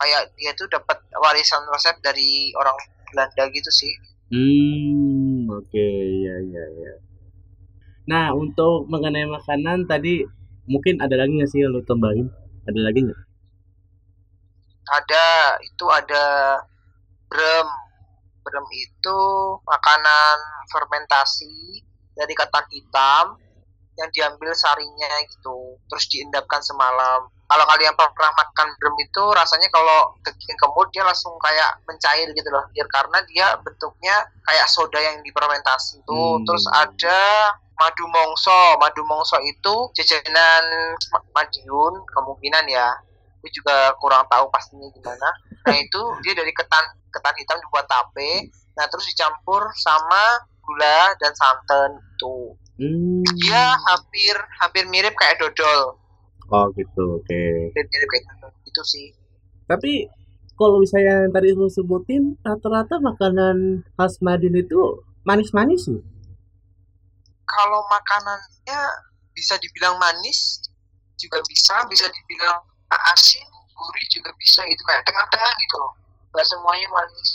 Kayak 0.00 0.32
dia 0.40 0.56
tuh 0.56 0.64
dapat 0.72 0.96
warisan 1.12 1.60
resep 1.68 2.00
dari 2.00 2.56
orang 2.56 2.72
Belanda 3.12 3.44
gitu 3.52 3.68
sih. 3.68 3.92
Hmm 4.32 5.44
oke. 5.52 5.68
Okay. 5.68 6.24
ya 6.24 6.36
ya 6.46 6.64
ya 6.78 6.94
nah 8.10 8.34
untuk 8.34 8.90
mengenai 8.90 9.22
makanan 9.22 9.86
tadi 9.86 10.26
mungkin 10.66 10.98
ada 10.98 11.14
lagi 11.14 11.34
nggak 11.34 11.50
sih 11.50 11.62
yang 11.62 11.74
lu 11.74 11.82
tambahin? 11.86 12.26
Ada 12.66 12.80
lagi 12.82 13.00
nggak? 13.06 13.20
Ada 14.90 15.26
itu 15.62 15.86
ada 15.90 16.24
brem 17.30 17.68
brem 18.44 18.66
itu 18.72 19.20
makanan 19.64 20.36
fermentasi 20.72 21.84
dari 22.16 22.34
ketan 22.36 22.66
hitam 22.72 23.38
yang 23.98 24.08
diambil 24.16 24.52
sarinya 24.56 25.12
gitu 25.28 25.76
terus 25.90 26.08
diendapkan 26.08 26.64
semalam. 26.64 27.28
Kalau 27.50 27.64
kalian 27.66 27.92
pernah 27.98 28.32
makan 28.32 28.68
brem 28.78 28.96
itu 29.02 29.24
rasanya 29.34 29.68
kalau 29.74 30.14
daging 30.22 30.56
kemut 30.56 30.88
dia 30.94 31.02
langsung 31.02 31.34
kayak 31.42 31.82
mencair 31.84 32.30
gitu 32.30 32.48
loh 32.48 32.64
biar 32.72 32.88
karena 32.88 33.18
dia 33.26 33.46
bentuknya 33.60 34.16
kayak 34.46 34.70
soda 34.70 34.96
yang 34.96 35.20
difermentasi 35.20 36.00
itu. 36.00 36.14
Hmm. 36.14 36.46
terus 36.48 36.64
ada 36.72 37.20
madu 37.76 38.04
mongso. 38.08 38.78
Madu 38.80 39.02
mongso 39.04 39.36
itu 39.44 39.74
jajanan 39.98 40.94
Madiun 41.34 41.94
kemungkinan 42.08 42.64
ya 42.70 42.88
gue 43.40 43.50
juga 43.52 43.96
kurang 43.98 44.24
tahu 44.28 44.46
pastinya 44.52 44.88
gimana. 44.92 45.28
Nah 45.66 45.76
itu 45.76 46.02
dia 46.24 46.32
dari 46.36 46.52
ketan 46.52 46.84
ketan 47.10 47.34
hitam 47.36 47.58
dibuat 47.64 47.88
tape. 47.88 48.52
Nah 48.76 48.84
terus 48.88 49.08
dicampur 49.10 49.64
sama 49.80 50.44
gula 50.60 51.16
dan 51.18 51.32
santan 51.34 51.98
tuh 52.20 52.54
hmm. 52.78 53.24
dia 53.42 53.74
hampir 53.90 54.36
hampir 54.60 54.84
mirip 54.92 55.16
kayak 55.16 55.40
dodol. 55.40 55.96
Oh 56.52 56.66
gitu 56.76 57.20
oke. 57.20 57.26
Okay. 57.26 57.72
mirip 57.74 58.08
kayak 58.12 58.24
dodol 58.36 58.52
itu 58.64 58.82
sih. 58.84 59.08
Tapi 59.66 60.06
kalau 60.60 60.76
misalnya 60.78 61.24
yang 61.24 61.32
tadi 61.32 61.56
lu 61.56 61.72
sebutin 61.72 62.36
rata-rata 62.44 63.00
makanan 63.00 63.80
khas 63.96 64.20
Madin 64.20 64.60
itu 64.60 65.00
manis-manis 65.24 65.88
sih 65.88 66.00
kalau 67.50 67.82
makanannya 67.90 68.80
bisa 69.34 69.58
dibilang 69.58 69.98
manis 69.98 70.62
juga 71.18 71.42
bisa 71.44 71.82
bisa 71.90 72.06
dibilang 72.06 72.62
asin 73.14 73.46
gurih 73.74 74.06
juga 74.12 74.30
bisa 74.36 74.60
itu 74.68 74.82
kayak 74.84 75.02
tengah-tengah 75.08 75.52
gitu 75.62 75.74
loh. 75.80 75.92
Nggak 76.34 76.46
semuanya 76.46 76.88
manis. 76.92 77.28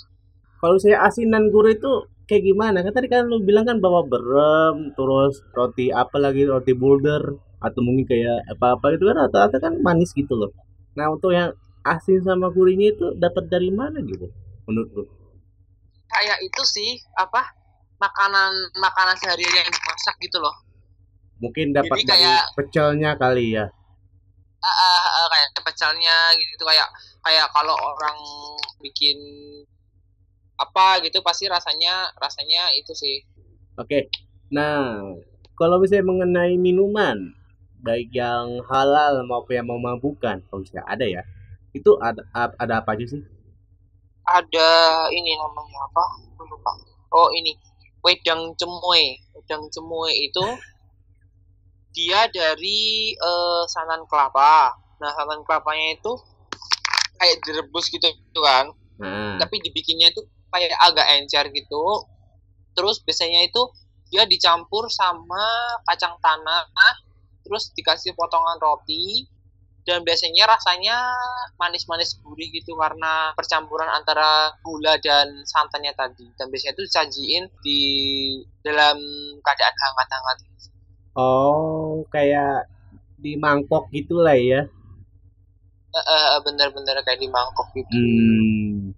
Kalau 0.61 0.77
saya 0.77 0.97
asin 1.05 1.29
dan 1.33 1.49
gurih 1.49 1.75
itu 1.77 1.91
kayak 2.25 2.43
gimana? 2.45 2.81
Kan 2.85 2.93
tadi 2.93 3.07
kan 3.09 3.25
lu 3.25 3.41
bilang 3.41 3.65
kan 3.65 3.77
bawa 3.81 4.05
berem 4.05 4.93
terus 4.93 5.41
roti 5.53 5.89
apa 5.89 6.17
lagi 6.21 6.45
roti 6.45 6.73
boulder 6.73 7.37
atau 7.61 7.79
mungkin 7.81 8.05
kayak 8.05 8.45
apa 8.51 8.77
apa 8.77 8.93
itu 8.93 9.03
kan 9.09 9.15
rata-rata 9.25 9.57
kan 9.57 9.73
manis 9.81 10.13
gitu 10.13 10.37
loh. 10.37 10.51
Nah 10.95 11.09
untuk 11.11 11.33
yang 11.33 11.51
asin 11.85 12.21
sama 12.25 12.49
gurihnya 12.49 12.93
itu 12.97 13.05
dapat 13.17 13.49
dari 13.49 13.69
mana 13.69 14.01
gitu 14.05 14.29
menurut 14.65 14.89
lu? 14.93 15.03
Kayak 16.09 16.37
itu 16.45 16.61
sih 16.65 16.89
apa 17.17 17.41
makanan 17.97 18.51
makanan 18.77 19.15
sehari-hari 19.17 19.65
yang 19.65 19.69
dimasak 19.71 20.15
gitu 20.21 20.37
loh. 20.41 20.55
Mungkin 21.41 21.75
dapat 21.75 21.99
dari 22.05 22.23
kayak- 22.25 22.47
pecelnya 22.55 23.11
kali 23.19 23.59
ya. 23.59 23.65
Ah, 24.65 24.67
ah, 24.67 25.04
kayak 25.55 25.63
pecelnya 25.63 26.17
gitu. 26.35 26.67
Kayak 26.67 26.91
kayak 27.23 27.47
kalau 27.55 27.71
orang 27.79 28.19
bikin 28.83 29.17
apa 30.59 30.99
gitu 31.07 31.23
pasti 31.23 31.47
rasanya 31.47 32.11
rasanya 32.19 32.75
itu 32.75 32.91
sih. 32.91 33.23
Oke. 33.79 34.11
Nah, 34.51 35.15
kalau 35.55 35.79
misalnya 35.79 36.11
mengenai 36.11 36.59
minuman, 36.59 37.31
baik 37.79 38.11
yang 38.11 38.59
halal 38.67 39.23
maupun 39.23 39.55
yang 39.55 39.67
memabukkan, 39.71 40.43
kalau 40.51 40.59
misalnya 40.59 40.85
ada 40.91 41.05
ya, 41.07 41.23
itu 41.71 41.95
ada 42.03 42.21
ada 42.35 42.83
apa 42.83 42.95
aja 42.99 43.07
sih? 43.07 43.23
ada 44.25 44.69
ini 45.13 45.37
namanya 45.37 45.79
apa? 45.85 46.03
Lupa. 46.41 46.73
Oh 47.13 47.29
ini. 47.33 47.53
Wedang 48.05 48.53
cemoy 48.53 49.17
wedang 49.33 49.65
cemoy 49.73 50.13
itu 50.13 50.45
dia 51.97 52.29
dari 52.29 53.13
eh, 53.17 53.63
santan 53.65 54.05
kelapa 54.05 54.77
nah 55.01 55.11
santan 55.13 55.43
kelapanya 55.43 55.99
itu 55.99 56.11
kayak 57.19 57.37
direbus 57.43 57.85
gitu 57.91 58.07
kan. 58.39 58.71
Nah, 58.99 59.35
tapi 59.39 59.59
dibikinnya 59.59 60.11
itu 60.11 60.23
kayak 60.51 60.71
agak 60.79 61.07
encer 61.19 61.51
gitu. 61.51 62.07
Terus 62.75 63.03
biasanya 63.03 63.47
itu 63.47 63.61
dia 64.11 64.23
dicampur 64.23 64.87
sama 64.91 65.43
kacang 65.87 66.15
tanah 66.21 66.67
terus 67.45 67.69
dikasih 67.77 68.15
potongan 68.17 68.57
roti 68.57 69.27
dan 69.85 70.01
biasanya 70.01 70.49
rasanya 70.49 70.97
manis-manis 71.61 72.17
gurih 72.25 72.49
gitu 72.49 72.73
karena 72.73 73.37
percampuran 73.37 73.85
antara 73.85 74.49
gula 74.65 74.97
dan 74.97 75.45
santannya 75.45 75.93
tadi. 75.93 76.25
Dan 76.39 76.49
biasanya 76.49 76.73
itu 76.73 76.83
disajiin 76.89 77.43
di 77.61 77.81
dalam 78.65 78.97
keadaan 79.45 79.75
hangat-hangat. 79.77 80.37
Oh 81.15 82.01
kayak 82.09 82.65
di 83.21 83.37
mangkok 83.37 83.87
gitu 83.93 84.25
lah 84.25 84.35
ya. 84.35 84.65
Eh, 85.95 86.03
eh, 86.15 86.37
bener-bener 86.45 86.95
kayak 87.07 87.19
di 87.23 87.27
mangkok 87.31 87.67
gitu 87.71 87.95
Hmm. 87.95 88.91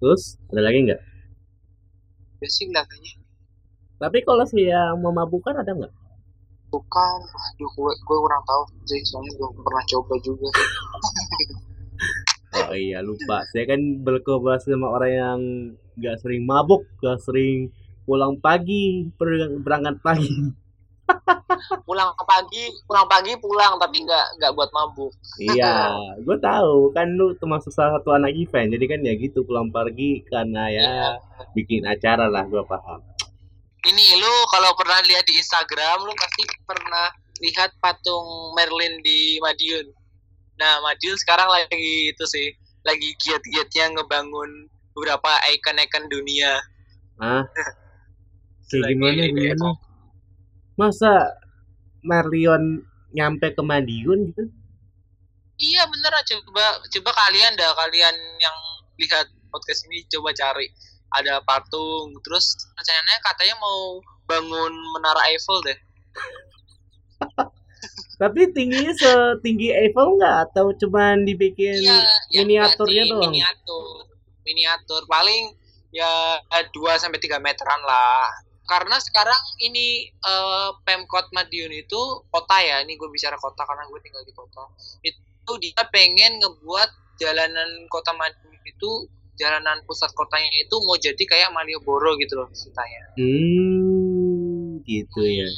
Terus 0.00 0.22
ada 0.52 0.62
lagi 0.64 0.78
nggak? 0.88 1.00
biasanya 2.40 2.84
kelihatannya 2.84 3.12
Tapi 4.02 4.18
kalau 4.26 4.44
sih 4.44 4.64
yang 4.68 5.00
memabukkan 5.00 5.54
ada 5.62 5.72
nggak? 5.72 5.92
bukan 6.74 7.18
aduh 7.22 7.70
gue, 7.70 7.92
gue 8.02 8.18
kurang 8.18 8.42
tahu 8.50 8.62
sih 8.90 8.98
soalnya 9.06 9.30
belum 9.38 9.52
pernah 9.62 9.84
coba 9.86 10.14
juga 10.26 10.48
Oh 12.54 12.74
iya 12.78 12.98
lupa. 13.02 13.42
Saya 13.50 13.66
kan 13.66 13.80
berkolaborasi 14.06 14.70
sama 14.70 14.88
orang 14.94 15.12
yang 15.12 15.40
nggak 15.98 16.16
sering 16.22 16.42
mabuk, 16.46 16.86
nggak 17.02 17.18
sering 17.26 17.74
pulang 18.06 18.38
pagi, 18.38 19.10
ber- 19.18 19.58
berangkat 19.58 19.98
pagi. 20.06 20.30
Pulang 21.84 22.10
pagi 22.18 22.64
pulang 22.84 23.06
pagi 23.06 23.32
pulang 23.38 23.76
tapi 23.76 24.02
nggak 24.02 24.26
nggak 24.40 24.52
buat 24.52 24.70
mabuk 24.70 25.12
Iya, 25.38 25.92
gue 26.26 26.36
tahu 26.38 26.90
kan 26.90 27.08
lu 27.12 27.32
termasuk 27.36 27.70
salah 27.70 27.98
satu 27.98 28.12
anak 28.12 28.32
event, 28.32 28.72
jadi 28.72 28.84
kan 28.86 29.00
ya 29.00 29.12
gitu 29.14 29.42
pulang 29.42 29.68
pagi 29.68 30.24
karena 30.26 30.68
ya 30.68 30.82
Iya. 30.84 31.10
bikin 31.52 31.84
acara 31.84 32.26
lah, 32.26 32.44
gue 32.44 32.62
paham. 32.64 33.00
ini 33.84 34.16
lu 34.16 34.34
kalau 34.48 34.72
pernah 34.74 34.96
lihat 35.04 35.24
di 35.24 35.36
Instagram 35.36 36.08
lu 36.08 36.12
pasti 36.16 36.40
pernah 36.64 37.12
lihat 37.38 37.76
patung 37.78 38.24
Merlin 38.56 38.96
di 39.04 39.36
Madiun 39.38 39.84
nah 40.56 40.80
Madiun 40.80 41.12
sekarang 41.14 41.44
lagi 41.46 41.76
itu 42.08 42.24
sih 42.24 42.48
lagi 42.80 43.12
giat-giatnya 43.20 43.92
ngebangun 43.92 44.72
beberapa 44.92 45.28
ikon-ikon 45.52 46.08
dunia 46.08 46.56
Ah, 47.20 47.44
kayak 48.72 48.88
gimana 48.90 49.22
gimana? 49.28 49.68
Masa 50.74 51.38
Marlion 52.02 52.82
nyampe 53.14 53.54
ke 53.54 53.62
Madiun 53.62 54.34
gitu? 54.34 54.44
iya 55.58 55.86
bener 55.86 56.10
coba 56.10 56.82
coba 56.82 57.10
kalian 57.14 57.54
dah 57.54 57.70
kalian 57.78 58.16
yang 58.42 58.56
lihat 58.98 59.30
podcast 59.54 59.86
ini 59.86 60.02
coba 60.10 60.34
cari 60.34 60.66
ada 61.14 61.38
patung 61.46 62.10
terus 62.26 62.58
rencananya 62.74 63.22
katanya 63.22 63.54
mau 63.62 64.02
bangun 64.26 64.72
menara 64.98 65.22
Eiffel 65.30 65.62
deh 65.62 65.78
Tapi 68.14 68.46
tingginya 68.54 68.94
setinggi 68.94 69.74
Eiffel 69.74 70.16
nggak? 70.16 70.36
Atau 70.48 70.70
cuman 70.78 71.26
dibikin 71.26 71.82
Iya, 71.82 71.98
yang 72.30 72.46
miniaturnya 72.46 73.10
doang? 73.10 73.34
Miniatur. 73.34 74.06
Miniatur 74.46 75.02
paling 75.10 75.50
ya 75.90 76.38
2 76.46 76.70
sampai 76.94 77.18
3 77.18 77.42
meteran 77.42 77.82
lah. 77.82 78.30
Karena 78.64 78.96
sekarang 78.96 79.42
ini 79.60 80.08
eh, 80.08 80.70
Pemkot 80.84 81.30
Madiun 81.36 81.72
itu 81.72 82.00
kota 82.32 82.56
ya, 82.60 82.80
ini 82.80 82.96
gue 82.96 83.08
bicara 83.12 83.36
kota 83.36 83.62
karena 83.64 83.84
gue 83.88 84.00
tinggal 84.00 84.24
di 84.24 84.32
kota. 84.32 84.64
Itu 85.04 85.52
dia 85.60 85.82
pengen 85.92 86.40
ngebuat 86.40 87.20
jalanan 87.20 87.86
kota 87.92 88.16
Madiun 88.16 88.58
itu 88.64 88.90
jalanan 89.34 89.82
pusat 89.84 90.14
kotanya 90.14 90.46
itu 90.62 90.74
mau 90.86 90.94
jadi 90.94 91.18
kayak 91.18 91.50
Malioboro 91.50 92.16
gitu 92.16 92.38
loh 92.38 92.48
ceritanya. 92.54 93.02
Hmm, 93.18 94.80
gitu 94.86 95.20
ya. 95.22 95.50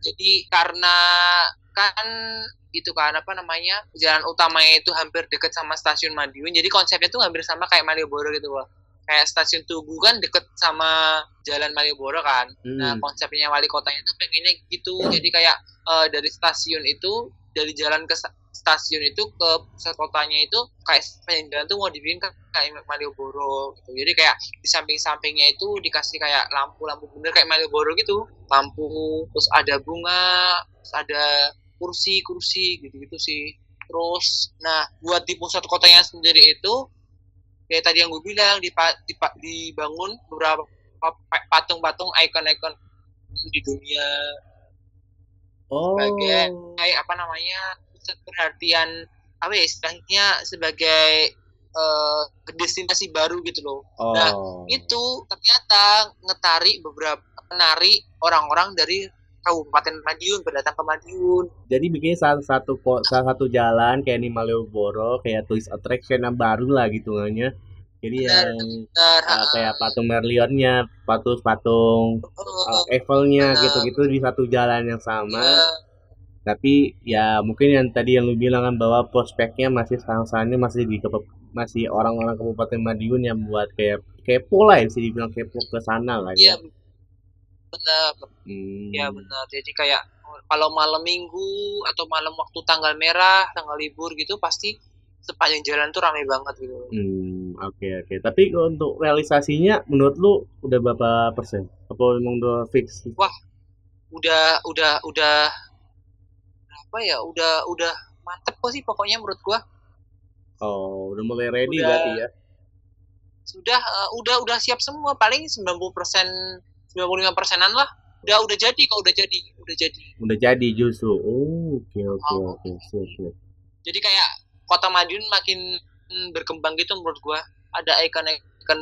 Jadi 0.00 0.46
karena 0.48 0.96
kan 1.74 2.06
itu 2.70 2.90
kan 2.94 3.10
apa 3.14 3.34
namanya 3.34 3.82
jalan 3.98 4.22
utamanya 4.30 4.78
itu 4.78 4.94
hampir 4.94 5.26
deket 5.26 5.50
sama 5.50 5.74
stasiun 5.74 6.14
Madiun 6.14 6.54
jadi 6.54 6.70
konsepnya 6.70 7.10
tuh 7.10 7.22
hampir 7.22 7.42
sama 7.42 7.66
kayak 7.66 7.82
Malioboro 7.82 8.30
gitu 8.30 8.46
loh 8.46 8.66
kayak 9.10 9.26
stasiun 9.26 9.66
Tugu 9.66 9.98
kan 9.98 10.22
deket 10.22 10.46
sama 10.54 11.18
jalan 11.42 11.74
Malioboro 11.74 12.22
kan. 12.22 12.46
Nah 12.78 12.94
Hmm. 12.94 13.02
konsepnya 13.02 13.50
wali 13.50 13.66
kotanya 13.66 13.98
tuh 14.06 14.14
pengennya 14.14 14.54
gitu. 14.70 15.02
Jadi 15.10 15.28
kayak 15.28 15.56
eh, 15.90 16.06
dari 16.14 16.30
stasiun 16.30 16.86
itu 16.86 17.26
dari 17.50 17.74
jalan 17.74 18.06
ke 18.06 18.14
sta- 18.14 18.30
stasiun 18.54 19.02
itu 19.02 19.26
ke 19.34 19.50
pusat 19.66 19.98
kotanya 19.98 20.38
itu 20.38 20.58
kayak 20.86 21.02
sepanjang 21.02 21.50
jalan 21.50 21.66
tuh 21.66 21.76
mau 21.76 21.90
dibikin 21.90 22.22
ka- 22.22 22.38
kayak 22.54 22.70
Malioboro 22.86 23.74
gitu. 23.74 23.90
Jadi 23.98 24.12
kayak 24.14 24.38
di 24.62 24.68
samping-sampingnya 24.70 25.58
itu 25.58 25.66
dikasih 25.82 26.22
kayak 26.22 26.46
lampu-lampu 26.54 27.10
bener 27.18 27.34
kayak 27.34 27.50
Malioboro 27.50 27.90
gitu. 27.98 28.22
Lampu 28.46 28.86
terus 29.34 29.50
ada 29.50 29.74
bunga 29.82 30.54
terus 30.78 30.92
ada 30.94 31.22
kursi-kursi 31.90 32.78
gitu-gitu 32.78 33.18
sih. 33.18 33.58
Terus 33.90 34.54
nah 34.62 34.86
buat 35.02 35.26
di 35.26 35.34
pusat 35.34 35.66
kotanya 35.66 36.06
sendiri 36.06 36.54
itu 36.54 36.74
kayak 37.70 37.86
tadi 37.86 38.02
yang 38.02 38.10
gue 38.10 38.18
bilang 38.20 38.58
dipa- 38.58 38.98
dipa- 39.06 39.36
dibangun 39.38 40.18
beberapa 40.26 40.66
pa- 40.98 41.16
patung-patung 41.48 42.10
ikon-ikon 42.18 42.74
di 43.48 43.60
dunia 43.62 44.06
Oh. 45.70 45.94
sebagai 45.94 46.50
kayak 46.74 46.98
apa 46.98 47.14
namanya 47.14 47.60
pusat 47.94 48.18
perhatian 48.26 49.06
apa 49.38 49.54
ya 49.54 49.62
istilahnya 49.62 50.24
sebagai 50.42 51.30
eh, 51.70 52.22
destinasi 52.50 53.14
baru 53.14 53.38
gitu 53.46 53.62
loh 53.62 53.86
Oh. 53.94 54.10
Nah, 54.10 54.34
itu 54.66 55.02
ternyata 55.30 56.10
ngetarik 56.26 56.82
beberapa 56.82 57.22
menari 57.46 58.02
orang-orang 58.18 58.74
dari 58.74 59.06
Kabupaten 59.40 59.94
Madiun 60.04 60.40
berdatang 60.44 60.76
ke 60.76 60.84
Madiun 60.84 61.44
Jadi 61.72 61.86
bikin 61.88 62.14
salah 62.16 62.44
satu 62.44 62.76
salah 63.08 63.32
satu 63.32 63.48
jalan 63.48 64.04
kayak 64.04 64.20
di 64.20 64.28
Malioboro 64.28 65.20
kayak 65.24 65.48
tourist 65.48 65.72
attraction 65.72 66.24
yang 66.24 66.36
baru 66.36 66.68
lah 66.68 66.86
gitu 66.92 67.16
nya. 67.32 67.56
Jadi 68.00 68.24
Benar, 68.24 68.32
yang 68.32 68.56
Benar, 68.96 69.20
uh, 69.28 69.46
kayak 69.52 69.74
patung 69.76 70.08
Merlionnya, 70.08 70.88
patung-patung 71.04 72.24
uh, 72.24 72.84
Eiffel-nya 72.88 73.52
Benar. 73.52 73.62
gitu-gitu 73.64 74.00
di 74.08 74.18
satu 74.24 74.42
jalan 74.48 74.88
yang 74.88 75.02
sama. 75.04 75.44
Iya, 75.44 75.64
Tapi 76.40 76.96
ya 77.04 77.44
mungkin 77.44 77.68
yang 77.68 77.86
tadi 77.92 78.16
yang 78.16 78.24
lu 78.24 78.40
bilang 78.40 78.64
kan 78.64 78.74
bahwa 78.80 79.04
prospeknya 79.12 79.68
masih 79.68 80.00
sang-sangnya 80.00 80.56
masih 80.56 80.88
di 80.88 80.96
masih 81.52 81.92
orang-orang 81.92 82.40
Kabupaten 82.40 82.80
Madiun 82.80 83.22
yang 83.28 83.38
buat 83.44 83.68
kayak 83.76 84.00
kepo 84.24 84.64
lah 84.64 84.80
ya, 84.80 84.88
bisa 84.88 85.00
dibilang 85.04 85.32
kepo 85.34 85.58
ke 85.58 85.78
sana 85.84 86.20
lah 86.22 86.32
iya 86.38 86.56
ya. 86.56 86.70
Benar 87.70 88.12
Hmm. 88.42 88.90
ya 88.90 89.06
benar 89.08 89.46
jadi 89.46 89.70
kayak 89.70 90.02
kalau 90.46 90.70
malam 90.70 91.02
minggu 91.02 91.50
atau 91.86 92.06
malam 92.06 92.34
waktu 92.34 92.58
tanggal 92.62 92.94
merah 92.94 93.46
tanggal 93.50 93.74
libur 93.74 94.14
gitu 94.14 94.38
pasti 94.38 94.74
sepanjang 95.20 95.62
jalan 95.62 95.90
tuh 95.90 96.00
ramai 96.00 96.24
banget 96.24 96.54
gitu 96.60 96.74
Hmm, 96.90 97.52
oke 97.60 97.88
oke. 98.02 98.14
Tapi 98.18 98.42
untuk 98.50 98.96
realisasinya 98.98 99.84
menurut 99.86 100.16
lu 100.16 100.32
udah 100.62 100.78
berapa 100.80 101.10
persen? 101.30 101.68
Apa 101.86 102.16
emang 102.16 102.40
udah 102.40 102.64
fix? 102.66 103.04
udah 104.10 104.64
udah 104.64 104.92
udah 105.04 105.36
apa 106.66 106.98
ya 107.00 107.22
udah 107.22 107.68
udah 107.68 107.92
mantep 108.20 108.56
kok 108.56 108.70
sih 108.70 108.82
pokoknya 108.82 109.18
menurut 109.18 109.38
gua 109.40 109.60
Oh, 110.58 111.14
udah 111.14 111.22
mulai 111.22 111.48
ready 111.48 111.78
Udah. 111.78 111.86
berarti 111.86 112.10
ya. 112.18 112.28
sudah 113.42 113.78
eh, 113.78 114.08
udah 114.14 114.36
udah 114.40 114.58
siap 114.58 114.78
semua 114.78 115.14
paling 115.14 115.46
90 115.46 115.62
persen 115.90 116.26
95 116.92 117.32
persenan 117.32 117.72
lah 117.72 117.88
udah 118.20 118.36
udah 118.44 118.56
jadi 118.56 118.76
kok 118.76 118.98
udah 119.00 119.14
jadi 119.14 119.38
udah 119.58 119.74
jadi 119.74 120.02
Udah 120.20 120.36
jadi 120.36 120.68
justru. 120.74 121.08
Oh, 121.10 121.80
oke 121.80 122.00
oke 122.04 122.32
Oh. 122.32 122.52
oke. 122.52 122.68
Siap. 122.90 123.32
jadi 123.80 123.98
kayak 123.98 124.28
kota 124.64 124.86
Madiun 124.86 125.24
makin 125.28 125.58
mm, 126.06 126.36
berkembang 126.36 126.76
gitu 126.76 126.94
menurut 126.94 127.16
gua 127.20 127.40
ada 127.72 127.96
ikon 128.02 128.28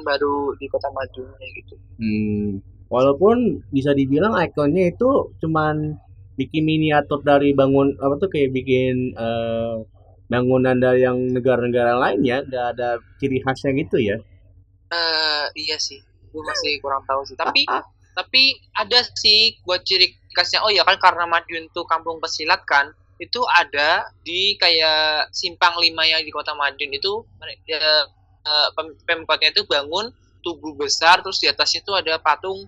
baru 0.03 0.53
di 0.59 0.66
kota 0.66 0.90
Madiun 0.90 1.29
kayak 1.33 1.53
gitu 1.57 1.75
Hmm, 1.99 2.59
walaupun 2.88 3.62
bisa 3.71 3.90
dibilang 3.90 4.35
ikonnya 4.35 4.90
itu 4.90 5.11
cuman 5.38 5.97
bikin 6.35 6.62
miniatur 6.62 7.23
dari 7.23 7.51
bangun 7.51 7.99
apa 7.99 8.14
tuh 8.16 8.29
kayak 8.29 8.53
bikin 8.53 9.11
eh, 9.12 9.77
bangunan 10.27 10.77
dari 10.77 11.03
yang 11.03 11.16
negara-negara 11.33 11.97
lain 11.97 12.21
ya, 12.21 12.44
nggak 12.44 12.66
ada 12.77 12.88
ciri 13.16 13.40
khasnya 13.40 13.73
gitu 13.75 13.97
ya. 13.97 14.16
eh 14.88 15.44
iya 15.57 15.77
sih 15.77 15.99
gue 16.29 16.42
masih 16.42 16.81
kurang 16.81 17.01
tahu 17.05 17.25
sih 17.25 17.35
tapi 17.35 17.64
tapi 18.18 18.59
ada 18.74 19.07
sih 19.14 19.54
buat 19.62 19.87
ciri 19.87 20.11
khasnya 20.35 20.66
oh 20.66 20.74
ya 20.74 20.83
kan 20.83 20.98
karena 20.98 21.31
Madiun 21.31 21.70
tuh 21.70 21.87
kampung 21.87 22.18
pesilat 22.18 22.66
kan 22.66 22.90
itu 23.22 23.38
ada 23.54 24.11
di 24.26 24.59
kayak 24.59 25.31
simpang 25.31 25.78
lima 25.78 26.02
yang 26.02 26.22
di 26.26 26.35
kota 26.35 26.54
Madiun 26.59 26.90
itu 26.98 27.22
ya, 27.70 27.78
pem- 28.74 28.98
pemkotnya 29.07 29.54
itu 29.54 29.62
bangun 29.70 30.11
tugu 30.42 30.74
besar 30.74 31.22
terus 31.22 31.38
di 31.38 31.46
atasnya 31.46 31.87
itu 31.87 31.92
ada 31.94 32.18
patung 32.18 32.66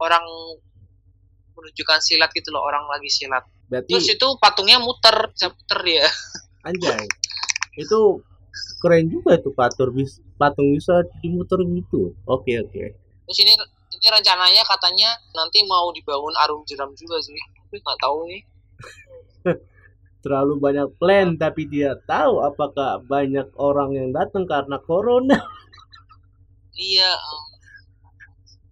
orang 0.00 0.24
menunjukkan 1.56 2.00
silat 2.00 2.32
gitu 2.32 2.52
loh 2.52 2.64
orang 2.64 2.84
lagi 2.88 3.08
silat 3.12 3.44
Berarti 3.68 3.92
terus 3.92 4.08
itu 4.08 4.28
patungnya 4.40 4.80
muter 4.80 5.32
bisa 5.32 5.52
muter 5.52 5.80
ya 5.84 6.08
anjay. 6.66 7.06
Itu 7.78 8.24
keren 8.82 9.06
juga 9.06 9.38
tuh 9.38 9.54
patung 9.54 9.94
bis 9.94 10.18
patung 10.36 10.74
bisa 10.74 11.06
dimuter 11.22 11.62
gitu. 11.62 12.12
Oke, 12.26 12.58
oke. 12.58 12.84
terus 13.26 13.38
ini 13.42 13.54
ini 14.06 14.14
rencananya 14.14 14.62
katanya 14.62 15.10
nanti 15.34 15.66
mau 15.66 15.90
dibangun 15.90 16.30
arum 16.46 16.62
jeram 16.62 16.94
juga 16.94 17.18
sih 17.18 17.34
tapi 17.66 17.82
nggak 17.82 17.98
tahu 17.98 18.18
nih 18.30 18.42
Terlalu 20.22 20.58
banyak 20.58 20.88
plan 20.98 21.34
tapi 21.34 21.66
tidak 21.66 22.06
tahu 22.06 22.42
apakah 22.42 23.02
banyak 23.02 23.46
orang 23.58 23.94
yang 23.94 24.08
datang 24.10 24.42
karena 24.42 24.78
corona. 24.82 25.38
iya 26.74 27.14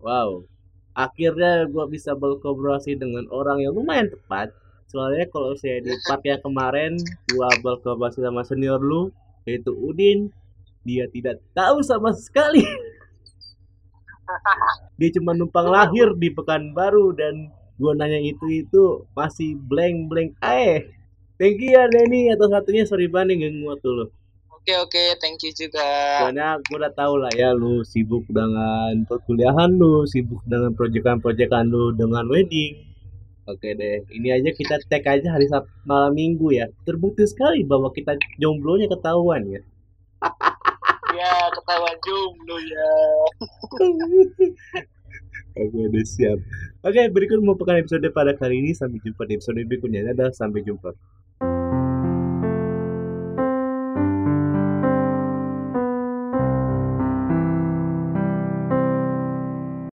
Wow. 0.02 0.50
Akhirnya 0.98 1.70
gua 1.70 1.86
bisa 1.86 2.18
berkolaborasi 2.18 2.98
dengan 2.98 3.30
orang 3.30 3.62
yang 3.62 3.70
lumayan 3.70 4.10
tepat. 4.10 4.50
Soalnya 4.90 5.30
kalau 5.30 5.54
saya 5.54 5.78
di 5.78 5.94
part 6.10 6.26
yang 6.26 6.42
kemarin 6.46 6.98
gua 7.34 7.50
berkolaborasi 7.62 8.22
sama 8.22 8.42
senior 8.42 8.82
lu 8.82 9.14
yaitu 9.46 9.70
Udin, 9.70 10.34
dia 10.82 11.06
tidak 11.10 11.38
tahu 11.54 11.86
sama 11.86 12.10
sekali. 12.18 12.66
Dia 14.98 15.08
cuma 15.18 15.34
numpang 15.34 15.68
lahir 15.68 16.14
di 16.16 16.30
Pekanbaru 16.30 17.14
dan 17.16 17.50
gua 17.76 17.92
nanya 17.98 18.22
itu 18.22 18.46
itu 18.64 19.04
masih 19.12 19.58
blank 19.58 20.08
blank 20.10 20.30
ae. 20.40 20.86
Thank 21.34 21.58
you 21.60 21.74
ya 21.74 21.90
Denny 21.90 22.30
atas 22.30 22.46
satunya 22.46 22.86
sorry 22.86 23.10
banget 23.10 23.42
ganggu 23.42 23.66
waktu 23.66 23.90
lu. 23.90 24.06
oke 24.54 24.74
oke 24.86 25.04
thank 25.20 25.42
you 25.44 25.52
juga 25.52 25.84
Soalnya 26.24 26.56
gue 26.56 26.78
udah 26.80 26.94
tahu 26.94 27.20
lah 27.20 27.28
ya 27.36 27.52
lu 27.52 27.84
sibuk 27.84 28.24
dengan 28.30 29.04
perkuliahan 29.04 29.76
lu, 29.76 30.08
sibuk 30.08 30.40
dengan 30.46 30.72
proyekan-proyekan 30.72 31.68
lu 31.68 31.92
dengan 31.92 32.24
wedding. 32.30 32.94
Oke 33.44 33.76
deh, 33.76 34.00
ini 34.08 34.32
aja 34.32 34.56
kita 34.56 34.80
tag 34.88 35.04
aja 35.04 35.36
hari 35.36 35.44
Sabtu 35.52 35.68
malam 35.84 36.16
minggu 36.16 36.48
ya. 36.48 36.64
Terbukti 36.88 37.28
sekali 37.28 37.60
bahwa 37.60 37.92
kita 37.92 38.16
jomblonya 38.40 38.88
ketahuan 38.88 39.44
ya. 39.44 39.60
ya 41.14 41.32
ketahuan 41.54 41.96
jomblo 42.02 42.56
ya 42.58 42.90
Oke 45.54 45.86
deh 45.86 46.02
siap. 46.02 46.42
Oke 46.82 47.06
berikut 47.14 47.38
merupakan 47.38 47.78
episode 47.78 48.02
pada 48.10 48.34
kali 48.34 48.58
ini. 48.58 48.74
Sampai 48.74 48.98
jumpa 48.98 49.22
di 49.22 49.38
episode 49.38 49.62
berikutnya. 49.62 50.10
Dadah, 50.10 50.34
sampai 50.34 50.66
jumpa. 50.66 50.90